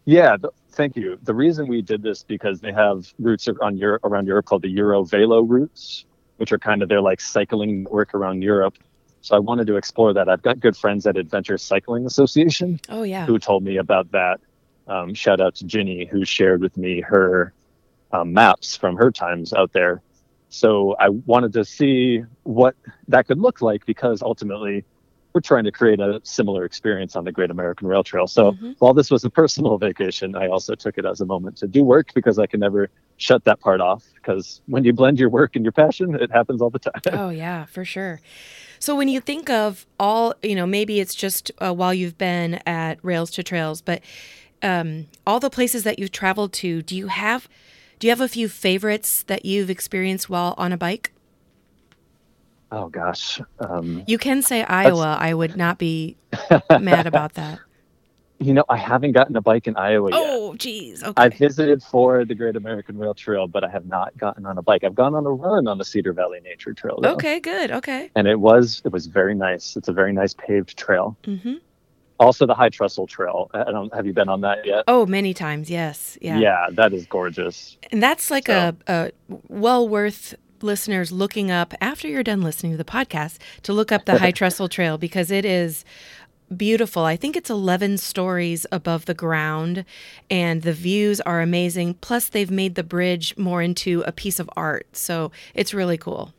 [0.04, 1.18] Yeah, th- thank you.
[1.22, 4.74] The reason we did this because they have routes on Europe around Europe called the
[4.76, 6.04] Eurovelo routes,
[6.38, 8.76] which are kind of their like cycling network around Europe.
[9.20, 10.28] So I wanted to explore that.
[10.28, 13.26] I've got good friends at Adventure Cycling Association Oh yeah.
[13.26, 14.40] who told me about that.
[14.87, 17.52] Um, shout out to Ginny who shared with me her
[18.11, 20.02] um, maps from her times out there.
[20.48, 22.74] So I wanted to see what
[23.09, 24.87] that could look like because ultimately
[25.35, 28.26] we're trying to create a similar experience on the Great American Rail Trail.
[28.26, 28.76] So Mhm.
[28.78, 31.85] while this was a personal vacation, I also took it as a moment to do
[31.85, 34.02] work because I can never shut that part off.
[34.14, 37.02] Because when you blend your work and your passion, it happens all the time.
[37.12, 38.20] Oh yeah, for sure.
[38.78, 42.54] So when you think of all, you know, maybe it's just uh, while you've been
[42.66, 44.02] at Rails to Trails, but
[44.62, 47.48] um, all the places that you've traveled to, do you have
[47.98, 51.12] do you have a few favorites that you've experienced while on a bike?
[52.70, 55.16] oh gosh, um, You can say Iowa.
[55.18, 56.16] I would not be
[56.80, 57.58] mad about that.
[58.38, 60.20] You know I haven't gotten a bike in Iowa yet.
[60.22, 61.03] Oh, geez.
[61.03, 61.12] Okay.
[61.16, 64.62] I've visited for the Great American Rail Trail, but I have not gotten on a
[64.62, 64.85] bike.
[64.85, 67.70] I've gone on a run on the Cedar Valley Nature Trail, though, okay, good.
[67.70, 68.11] Okay.
[68.14, 69.77] and it was it was very nice.
[69.77, 71.16] It's a very nice paved trail.
[71.24, 71.55] Mm-hmm.
[72.20, 73.48] Also, the High Trestle Trail.
[73.55, 74.85] I don't have you been on that yet?
[74.88, 75.70] Oh, many times.
[75.70, 76.18] Yes.
[76.20, 76.38] Yeah.
[76.38, 77.77] yeah that is gorgeous.
[77.92, 79.11] And that's like So- a, a
[79.48, 84.05] well worth listeners looking up after you're done listening to the podcast to look up
[84.07, 85.85] the High Trestle Trail because it is
[86.56, 87.04] beautiful.
[87.04, 89.84] I think it's 11 stories above the ground
[90.30, 91.94] and the views are amazing.
[91.94, 94.87] Plus, they've made the bridge more into a piece of art.
[94.92, 96.32] So it's really cool.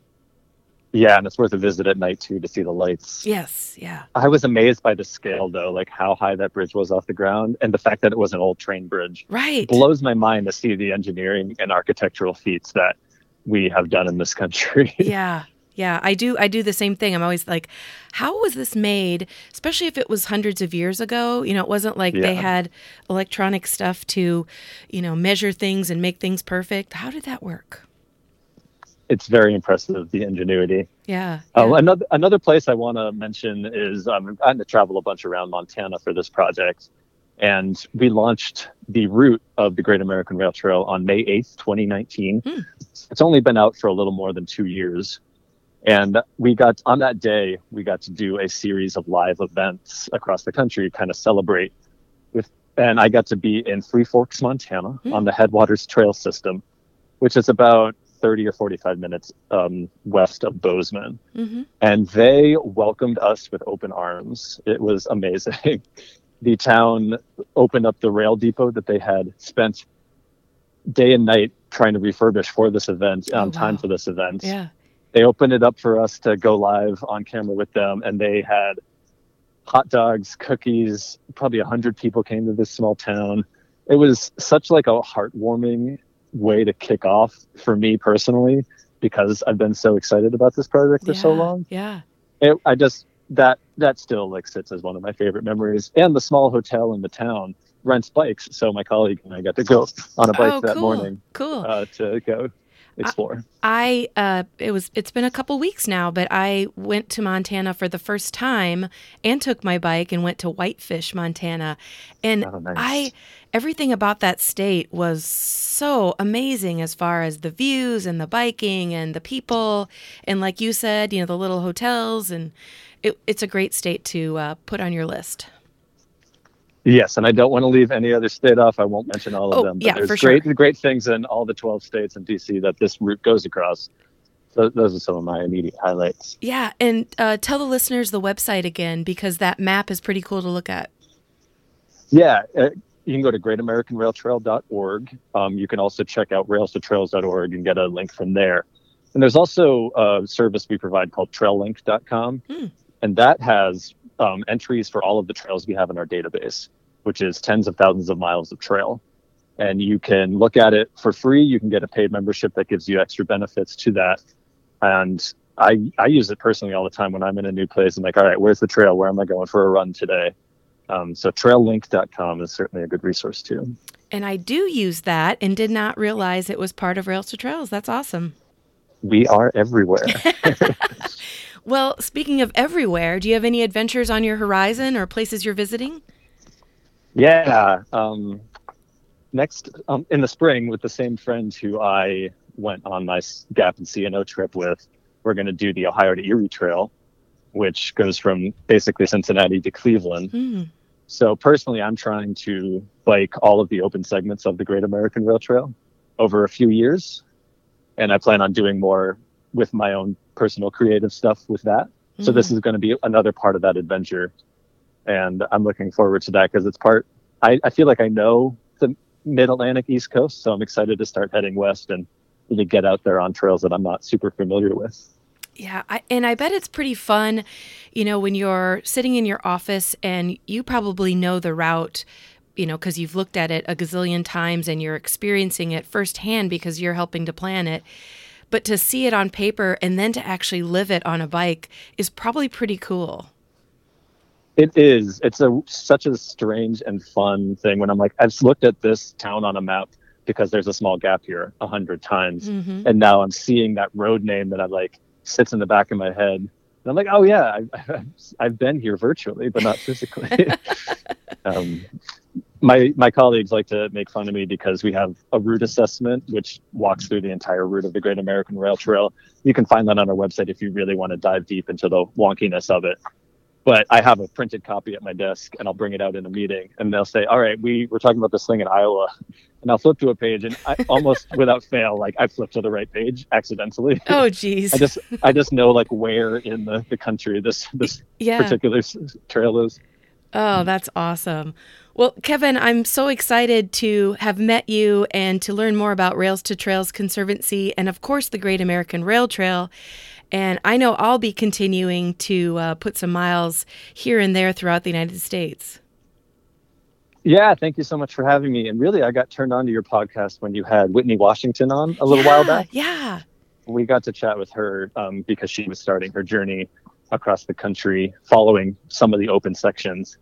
[0.92, 3.24] Yeah, and it's worth a visit at night too to see the lights.
[3.24, 4.04] Yes, yeah.
[4.16, 7.12] I was amazed by the scale though, like how high that bridge was off the
[7.12, 9.24] ground and the fact that it was an old train bridge.
[9.28, 9.68] Right.
[9.68, 12.96] Blows my mind to see the engineering and architectural feats that
[13.46, 14.94] we have done in this country.
[14.98, 15.44] yeah.
[15.80, 17.14] Yeah, I do I do the same thing.
[17.14, 17.68] I'm always like,
[18.12, 19.26] how was this made?
[19.50, 21.42] Especially if it was hundreds of years ago.
[21.42, 22.68] You know, it wasn't like they had
[23.08, 24.46] electronic stuff to,
[24.90, 26.92] you know, measure things and make things perfect.
[26.92, 27.86] How did that work?
[29.10, 30.86] it's very impressive the ingenuity.
[31.06, 31.40] Yeah.
[31.56, 31.78] Oh, yeah.
[31.78, 35.24] another another place I want to mention is um, I've gotten to travel a bunch
[35.24, 36.90] around Montana for this project,
[37.38, 41.86] and we launched the route of the Great American Rail Trail on May eighth, twenty
[41.86, 42.42] nineteen.
[42.46, 42.60] Hmm.
[43.10, 45.18] It's only been out for a little more than two years,
[45.86, 50.08] and we got on that day we got to do a series of live events
[50.12, 51.72] across the country, kind of celebrate
[52.32, 52.50] with.
[52.76, 55.12] And I got to be in Three Forks, Montana, Hmm.
[55.12, 56.62] on the Headwaters Trail System,
[57.18, 63.18] which is about 30 or 45 minutes um, west of Bozeman hmm and they welcomed
[63.18, 64.60] us with open arms.
[64.66, 65.82] It was amazing.
[66.42, 67.16] the town
[67.56, 69.86] opened up the rail depot that they had spent
[70.92, 73.80] day and night trying to refurbish for this event on Oh, time wow.
[73.80, 74.42] for this event.
[74.44, 74.68] Yeah.
[75.12, 78.42] They opened it up for us to go live on camera with them, and they
[78.42, 78.74] had
[79.66, 81.18] hot dogs, cookies.
[81.34, 83.44] Probably a hundred people came to this small town.
[83.88, 85.98] It was such like a heartwarming
[86.32, 88.64] way to kick off for me personally
[89.00, 92.02] because I've been so excited about this project for so long Yeah.
[92.40, 95.90] it, I just that that still like sits as one of my favorite memories.
[95.96, 99.56] And the small hotel in the town rents bikes, so my colleague and I got
[99.56, 99.86] to go
[100.18, 100.82] on a bike oh, that cool.
[100.82, 101.64] morning Cool.
[101.66, 102.48] uh, to go
[103.00, 103.44] explore.
[103.62, 107.74] I uh it was it's been a couple weeks now, but I went to Montana
[107.74, 108.88] for the first time
[109.24, 111.76] and took my bike and went to Whitefish, Montana.
[112.22, 112.74] And Oh, nice.
[112.76, 113.12] I
[113.52, 118.94] everything about that state was so amazing as far as the views and the biking
[118.94, 119.90] and the people
[120.24, 122.52] and like you said, you know, the little hotels and
[123.02, 125.46] it, it's a great state to uh, put on your list.
[126.84, 128.78] Yes, and I don't want to leave any other state off.
[128.78, 129.78] I won't mention all of Oh, them.
[129.78, 130.38] But yeah, there's for sure.
[130.38, 133.90] great great things in all the 12 states and DC that this route goes across.
[134.52, 136.36] So those are some of my immediate highlights.
[136.40, 140.42] Yeah, and uh, tell the listeners the website again because that map is pretty cool
[140.42, 140.90] to look at.
[142.08, 142.70] Yeah, uh,
[143.04, 145.18] you can go to greatamericanrailtrail.org.
[145.34, 148.64] Um, you can also check out railstotrails.org and get a link from there.
[149.14, 152.42] And there's also a service we provide called traillink.com.
[152.50, 152.66] Hmm.
[153.02, 156.68] And that has um, entries for all of the trails we have in our database,
[157.02, 159.00] which is tens of thousands of miles of trail.
[159.58, 161.42] And you can look at it for free.
[161.42, 164.22] You can get a paid membership that gives you extra benefits to that.
[164.80, 167.96] And I, I use it personally all the time when I'm in a new place.
[167.96, 168.96] I'm like, all right, where's the trail?
[168.96, 170.32] Where am I going for a run today?
[170.88, 173.76] Um, so traillink.com is certainly a good resource too.
[174.10, 177.36] And I do use that and did not realize it was part of Rails to
[177.36, 177.70] Trails.
[177.70, 178.34] That's awesome.
[179.02, 180.06] We are everywhere.
[181.64, 185.54] Well, speaking of everywhere, do you have any adventures on your horizon or places you're
[185.54, 186.02] visiting?
[187.14, 187.82] yeah.
[187.92, 188.40] Um,
[189.32, 193.20] next, um, in the spring, with the same friend who I went on my
[193.52, 194.86] Gap and C&O trip with,
[195.22, 196.90] we're going to do the Ohio to Erie Trail,
[197.52, 200.30] which goes from basically Cincinnati to Cleveland.
[200.30, 200.62] Hmm.
[201.06, 205.26] So personally, I'm trying to bike all of the open segments of the Great American
[205.26, 205.74] Rail Trail
[206.18, 207.24] over a few years,
[207.98, 209.18] and I plan on doing more
[209.52, 211.88] with my own personal creative stuff with that.
[212.20, 212.56] So this mm-hmm.
[212.56, 214.30] is going to be another part of that adventure,
[215.06, 217.06] and I'm looking forward to that because it's part.
[217.40, 221.06] I, I feel like I know the Mid Atlantic East Coast, so I'm excited to
[221.06, 222.06] start heading west and
[222.50, 225.08] really get out there on trails that I'm not super familiar with.
[225.54, 227.44] Yeah, I, and I bet it's pretty fun,
[227.92, 232.04] you know, when you're sitting in your office and you probably know the route,
[232.56, 236.50] you know, because you've looked at it a gazillion times and you're experiencing it firsthand
[236.50, 237.82] because you're helping to plan it.
[238.50, 241.68] But to see it on paper and then to actually live it on a bike
[241.96, 243.30] is probably pretty cool.
[244.56, 245.20] It is.
[245.22, 249.12] It's a such a strange and fun thing when I'm like, I've looked at this
[249.12, 249.88] town on a map
[250.26, 253.90] because there's a small gap here a hundred times, hmm and now I'm seeing that
[253.94, 256.40] road name that I'm like sits in the back of my head.
[256.40, 256.50] And
[256.86, 258.04] I'm like, oh yeah, I've,
[258.40, 260.28] I've been here virtually, but not physically.
[261.44, 261.84] um,
[262.60, 266.22] my my colleagues like to make fun of me because we have a route assessment
[266.28, 269.12] which walks through the entire route of the Great American Rail Trail.
[269.44, 271.88] You can find that on our website if you really want to dive deep into
[271.88, 272.98] the wonkiness of it.
[273.64, 276.24] But I have a printed copy at my desk, and I'll bring it out in
[276.24, 279.08] a meeting, and they'll say, "All right, we were talking about this thing in Iowa,"
[279.60, 282.62] and I'll flip to a page, and I almost without fail, like I flipped to
[282.62, 284.00] the right page accidentally.
[284.08, 284.74] Oh, geez.
[284.74, 288.42] I just I just know like where in the, the country this this yeah.
[288.42, 288.80] particular
[289.28, 289.78] trail is.
[290.32, 291.54] Oh, that's awesome.
[291.94, 296.42] Well, Kevin, I'm so excited to have met you and to learn more about Rails
[296.44, 299.70] to Trails Conservancy and, of course, the Great American Rail Trail.
[300.32, 304.84] And I know I'll be continuing to uh, put some miles here and there throughout
[304.84, 305.80] the United States.
[307.24, 308.68] Yeah, thank you so much for having me.
[308.68, 311.96] And really, I got turned on to your podcast when you had Whitney Washington on
[312.00, 312.68] a little yeah, while back.
[312.70, 313.22] Yeah.
[313.66, 316.68] We got to chat with her um, because she was starting her journey
[317.10, 320.16] across the country following some of the open sections.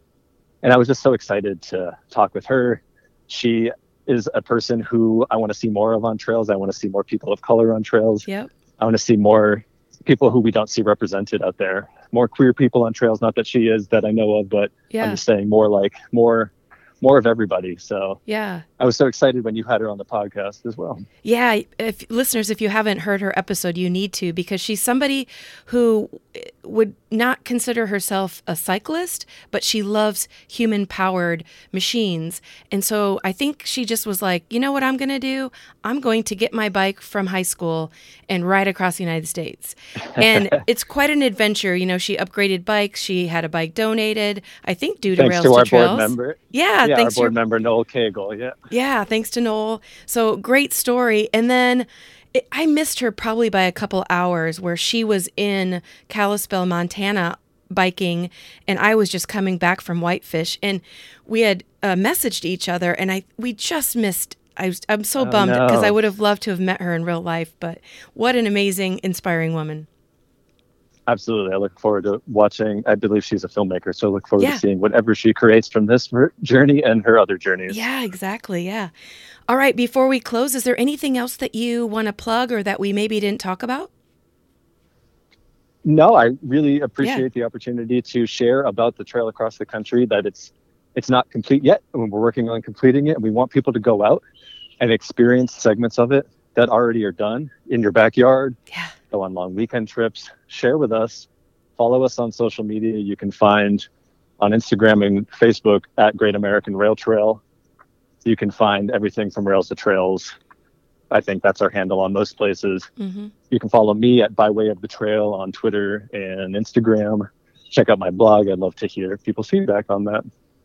[0.63, 2.83] And I was just so excited to talk with her.
[3.27, 3.71] She
[4.07, 6.51] is a person who I want to see more of on trails.
[6.51, 8.27] I want to see more people of color on trails.
[8.27, 8.51] Yep.
[8.79, 9.65] I want to see more
[10.05, 11.89] people who we don't see represented out there.
[12.11, 13.21] More queer people on trails.
[13.21, 15.05] Not that she is that I know of, but Yeah.
[15.05, 16.53] I'm just saying more like more
[17.01, 17.77] more of everybody.
[17.77, 18.63] So Yeah.
[18.81, 21.01] I was so excited when you had her on the podcast as well.
[21.23, 25.27] Yeah, if listeners, if you haven't heard her episode, you need to because she's somebody
[25.67, 26.09] who
[26.63, 31.43] would not consider herself a cyclist, but she loves human powered
[31.73, 32.41] machines.
[32.71, 35.51] And so I think she just was like, you know what I'm going to do?
[35.83, 37.91] I'm going to get my bike from high school
[38.29, 39.75] and ride across the United States.
[40.15, 41.75] And it's quite an adventure.
[41.75, 43.01] You know, she upgraded bikes.
[43.01, 45.89] She had a bike donated, I think, due to Thanks Rails to our Trails.
[45.89, 46.37] board member.
[46.51, 48.39] Yeah, Yeah, thanks our board to member Noel Cagle.
[48.39, 48.53] Yeah.
[48.71, 49.83] yeah, thanks to Noel.
[50.07, 51.29] So great story.
[51.33, 51.87] And then
[52.35, 57.39] it, I missed her probably by a couple hours where she was in Kalispell, Montana
[57.71, 58.31] biking
[58.67, 60.81] and I was just coming back from Whitefish and
[61.27, 65.25] we had uh, messaged each other and I we just missed I was, I'm so
[65.25, 65.89] bummed because no.
[65.89, 67.79] I would have loved to have met her in real life, but
[68.15, 69.87] what an amazing, inspiring woman.
[71.09, 71.55] Absolutely.
[71.55, 72.83] I look forward to watching.
[72.87, 74.53] I believe she's a filmmaker, so I look forward Yeah.
[74.53, 77.75] to seeing whatever she creates from this journey and her other journeys.
[77.77, 78.67] Yeah, exactly.
[78.67, 78.91] Yeah.
[79.49, 79.75] All right.
[79.75, 82.93] Before we close, is there anything else that you want to plug or that we
[82.93, 83.91] maybe didn't talk about?
[85.83, 90.05] No, I really appreciate the opportunity to share about the trail across the country.
[90.05, 90.53] That it's
[90.95, 93.23] it's not complete yet, and we're working on completing it.
[93.23, 94.23] We want people to go out
[94.81, 96.29] and experience segments of it
[96.59, 98.57] that already are done in your backyard.
[98.67, 98.89] Yeah.
[99.13, 100.29] Go on long weekend trips.
[100.49, 101.29] Share with us.
[101.77, 102.99] Follow us on social media.
[102.99, 103.87] You can find
[104.41, 107.41] on Instagram and Facebook at Great American Rail Trail.
[108.25, 110.35] You can find everything from rails to trails.
[111.13, 112.91] I think that's our handle on most places.
[112.99, 113.29] Mm-hmm.
[113.51, 117.31] You can follow me at By Way of the Trail on Twitter and Instagram.
[117.71, 118.49] Check out my blog.
[118.49, 120.25] I'd love to hear people's feedback on that.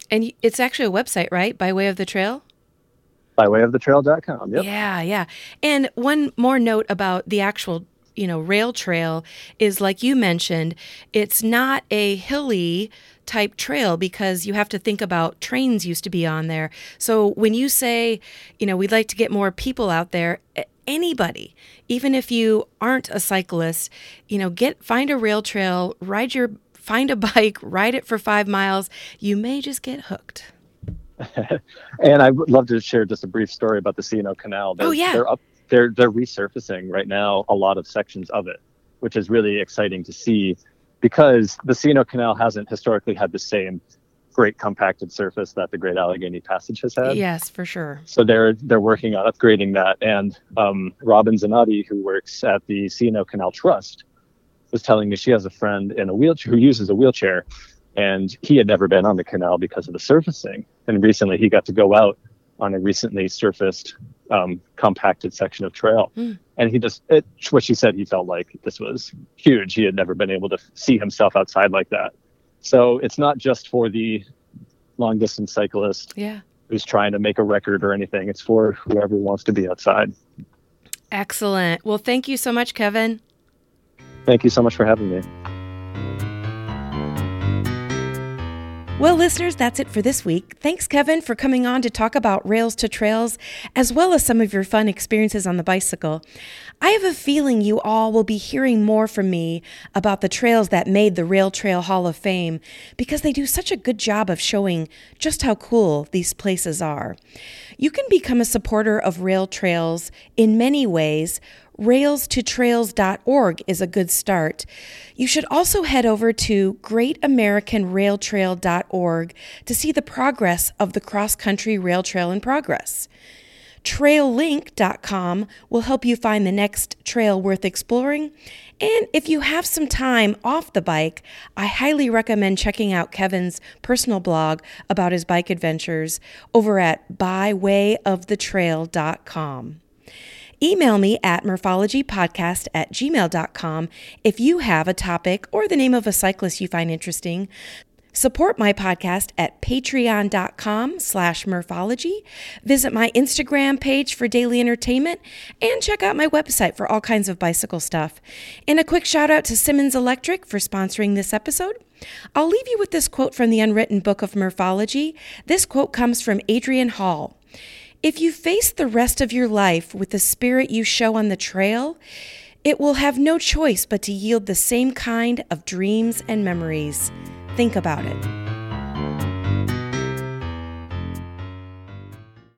[0.09, 1.55] And it's actually a website, right?
[1.55, 2.41] By way of the trail?
[3.37, 4.53] Bywayofthetrail.com.
[4.53, 4.63] Yep.
[4.63, 5.25] Yeah, yeah.
[5.61, 9.23] And one more note about the actual, you know, rail trail
[9.59, 10.75] is like you mentioned,
[11.13, 12.91] it's not a hilly
[13.25, 16.69] type trail because you have to think about trains used to be on there.
[16.97, 18.19] So when you say,
[18.59, 20.39] you know, we'd like to get more people out there,
[20.87, 21.55] anybody,
[21.87, 23.89] even if you aren't a cyclist,
[24.27, 28.17] you know, get find a rail trail, ride your find a bike, ride it for
[28.17, 30.52] 5 miles, you may just get hooked.
[32.03, 34.75] and I would love to share just a brief story about the C&O Canal.
[34.75, 35.13] They're, Oh, yeah.
[35.13, 35.41] They're up.
[35.69, 38.59] They're they're resurfacing right now a lot of sections of it,
[38.99, 40.57] which is really exciting to see,
[40.99, 43.81] because the C&O Canal hasn't historically had the same
[44.33, 47.15] great compacted surface that the Great Allegheny Passage has had.
[47.15, 48.01] Yes, for sure.
[48.05, 49.97] So they're they're working on upgrading that.
[50.01, 54.03] And um, Robin Zanotti, who works at the C&O Canal Trust,
[54.71, 57.45] was telling me she has a friend in a wheelchair who uses a wheelchair,
[57.95, 60.65] and he had never been on the canal because of the surfacing.
[60.87, 62.17] And recently, he got to go out
[62.59, 63.95] on a recently surfaced
[64.31, 66.39] um, compacted section of trail, Mm.
[66.57, 69.73] and he just it, what she said he felt like this was huge.
[69.73, 72.13] He had never been able to see himself outside like that.
[72.61, 74.23] So it's not just for the
[74.97, 76.39] long distance cyclist Yeah.
[76.69, 78.29] who's trying to make a record or anything.
[78.29, 80.13] It's for whoever wants to be outside.
[81.11, 81.83] Excellent.
[81.83, 83.19] Well, thank you so much, Kevin.
[84.25, 86.32] Thank you so much for having me.
[88.99, 90.55] Well, listeners, that's it for this week.
[90.61, 93.37] Thanks, Kevin, for coming on to talk about Rails to Trails,
[93.75, 96.23] as well as some of your fun experiences on the bicycle.
[96.81, 99.61] I have a feeling you all will be hearing more from me
[99.95, 102.59] about the trails that made the Rail Trail Hall of Fame
[102.97, 107.15] because they do such a good job of showing just how cool these places are.
[107.77, 111.39] You can become a supporter of Rail Trails in many ways.
[111.79, 114.65] Railstotrails.org is a good start.
[115.15, 119.33] You should also head over to greatamericanrailtrail.org
[119.65, 123.07] to see the progress of the cross country rail trail in progress.
[123.83, 128.31] TrailLink.com will help you find the next trail worth exploring.
[128.79, 131.21] And if you have some time off the bike,
[131.55, 136.19] I highly recommend checking out Kevin's personal blog about his bike adventures
[136.53, 139.79] over at bywayofthetrail.com.
[140.61, 143.89] Email me at murphologypodcast at gmail.com
[144.23, 147.49] if you have a topic or the name of a cyclist you find interesting.
[148.15, 152.23] Support my podcast at patreon.com slash murphology.
[152.63, 155.19] Visit my Instagram page for daily entertainment
[155.59, 158.21] and check out my website for all kinds of bicycle stuff.
[158.67, 161.83] And a quick shout out to Simmons Electric for sponsoring this episode.
[162.35, 165.15] I'll leave you with this quote from the Unwritten Book of Murphology.
[165.47, 167.39] This quote comes from Adrian Hall.
[168.03, 171.37] If you face the rest of your life with the spirit you show on the
[171.37, 171.97] trail,
[172.63, 177.11] it will have no choice but to yield the same kind of dreams and memories.
[177.55, 179.32] Think about it.